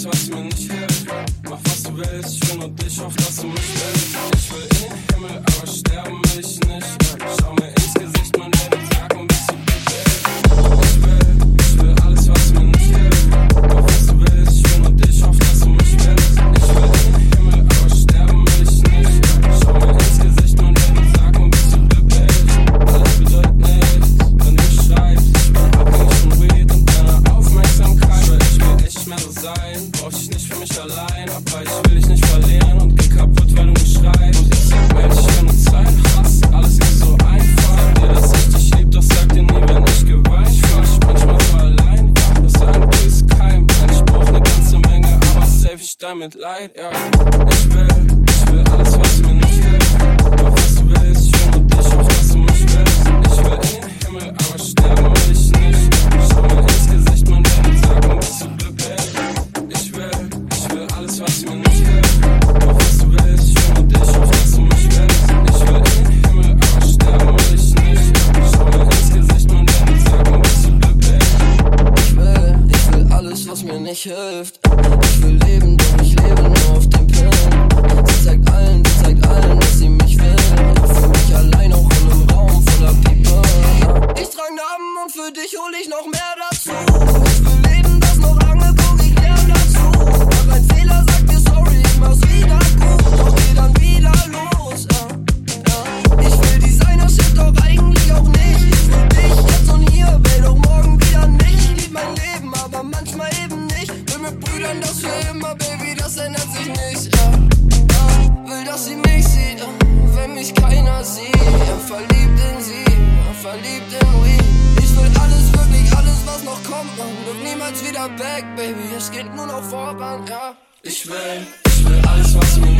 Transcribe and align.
alles, 0.00 0.06
was 0.06 0.28
mir 0.28 0.44
nicht 0.44 0.70
hilft. 0.70 1.06
Mach 1.48 1.58
was 1.64 1.82
du 1.82 1.96
willst, 1.96 2.36
ich 2.36 2.50
will 2.50 2.58
nur 2.58 2.68
dich, 2.70 3.00
hoff, 3.00 3.14
dass 3.16 3.36
du 3.36 3.46
mich 3.48 3.60
willst. 3.74 4.16
Ich 4.34 4.52
will 4.52 4.62
in 4.62 4.88
den 4.88 5.14
Himmel, 5.14 5.38
aber 5.38 5.66
sterben 5.66 6.22
will 6.24 6.40
ich 6.40 6.60
nicht. 6.60 6.79
Brauch 29.92 30.10
dich 30.10 30.30
nicht 30.30 30.52
für 30.52 30.58
mich 30.58 30.80
allein. 30.80 31.28
Aber 31.30 31.62
ich 31.62 31.90
will 31.90 32.00
dich 32.00 32.06
nicht 32.06 32.26
verlieren 32.26 32.80
und 32.80 32.96
geh 32.96 33.08
kaputt, 33.08 33.56
weil 33.56 33.66
du 33.66 33.72
mich 33.72 33.94
schreibst. 33.94 34.40
Und 34.40 34.54
ich 34.54 34.60
sag 34.60 34.94
mir, 34.94 35.06
ich 35.06 35.26
will 35.26 35.42
nur 35.44 35.58
Zeit, 35.58 35.94
Hass, 36.16 36.40
alles 36.52 36.78
ist 36.78 36.98
so 37.00 37.12
einfach. 37.26 37.94
Dir, 38.00 38.08
dass 38.08 38.32
ich 38.32 38.54
dich 38.54 38.74
lieb, 38.74 38.90
doch 38.90 39.02
sag 39.02 39.28
dir 39.32 39.42
nie, 39.42 39.68
wenn 39.68 39.84
ich 39.84 40.06
geweint. 40.06 40.50
Ich 40.50 40.62
fühl 40.62 40.80
mich 40.80 41.00
manchmal 41.06 41.40
so 41.40 41.56
allein, 41.56 42.14
ja, 42.14 42.42
das 42.42 42.62
ein 42.62 42.90
ist 43.06 43.28
kein 43.38 43.66
Plan. 43.66 43.90
Ich 43.90 44.04
brauch 44.04 44.30
ne 44.30 44.40
ganze 44.40 44.78
Menge, 44.78 45.20
aber 45.34 45.46
safe 45.46 45.76
ich 45.80 45.96
damit 45.98 46.34
leid, 46.34 46.72
ja. 46.76 46.90
Ich 47.50 47.74
will, 47.74 47.88
ich 48.28 48.52
will 48.52 48.64
alles, 48.72 48.98
was 48.98 49.09
nicht 73.90 74.02
hilft. 74.04 74.60
Ich 75.02 75.22
will 75.22 75.38
leben, 75.46 75.76
doch 75.76 76.02
ich 76.02 76.10
lebe 76.10 76.42
nur 76.42 76.76
auf 76.76 76.88
den 76.88 77.06
Pillen. 77.08 78.06
Sie 78.06 78.24
zeigt 78.24 78.48
allen, 78.52 78.84
sie 78.84 79.02
zeigt 79.02 79.26
allen, 79.26 79.58
dass 79.58 79.78
sie 79.78 79.88
mich 79.88 80.16
will. 80.16 80.36
Für 80.94 81.08
mich 81.08 81.34
allein 81.34 81.72
auch 81.72 81.90
in 81.90 82.12
einem 82.12 82.30
Raum 82.30 82.64
voller 82.68 82.94
People. 83.02 83.42
Ich 84.14 84.28
trag 84.28 84.50
Namen 84.54 84.96
und 85.02 85.10
für 85.10 85.32
dich 85.32 85.56
hol 85.58 85.72
ich 85.80 85.88
noch 85.88 86.06
mehr 86.06 86.19
immer, 105.50 105.54
Baby, 105.56 105.94
das 105.94 106.16
ändert 106.16 106.46
sich 106.52 106.66
nicht. 106.66 107.16
Ja, 107.16 107.30
ja. 107.30 108.48
Will, 108.48 108.64
dass 108.64 108.86
sie 108.86 108.96
mich 108.96 109.26
sieht, 109.26 109.58
ja. 109.58 109.66
wenn 110.14 110.34
mich 110.34 110.54
keiner 110.54 111.04
sieht. 111.04 111.34
Ja, 111.34 111.76
verliebt 111.86 112.38
in 112.38 112.62
sie, 112.62 112.84
ja, 112.84 113.32
verliebt 113.40 113.92
in 113.92 114.24
Weed. 114.24 114.44
Ich 114.82 114.96
will 114.96 115.10
alles, 115.20 115.52
wirklich 115.52 115.96
alles, 115.96 116.18
was 116.26 116.44
noch 116.44 116.62
kommt, 116.64 116.96
man. 116.98 117.08
Look 117.26 117.42
niemals 117.42 117.82
wieder 117.86 118.08
back, 118.10 118.44
Baby. 118.56 118.94
Es 118.96 119.10
geht 119.10 119.34
nur 119.34 119.46
noch 119.46 119.62
voran, 119.62 120.26
ja. 120.28 120.54
Ich 120.82 121.06
will, 121.06 121.46
ich 121.66 121.84
will 121.84 122.02
alles, 122.06 122.34
was 122.36 122.56
mir 122.58 122.79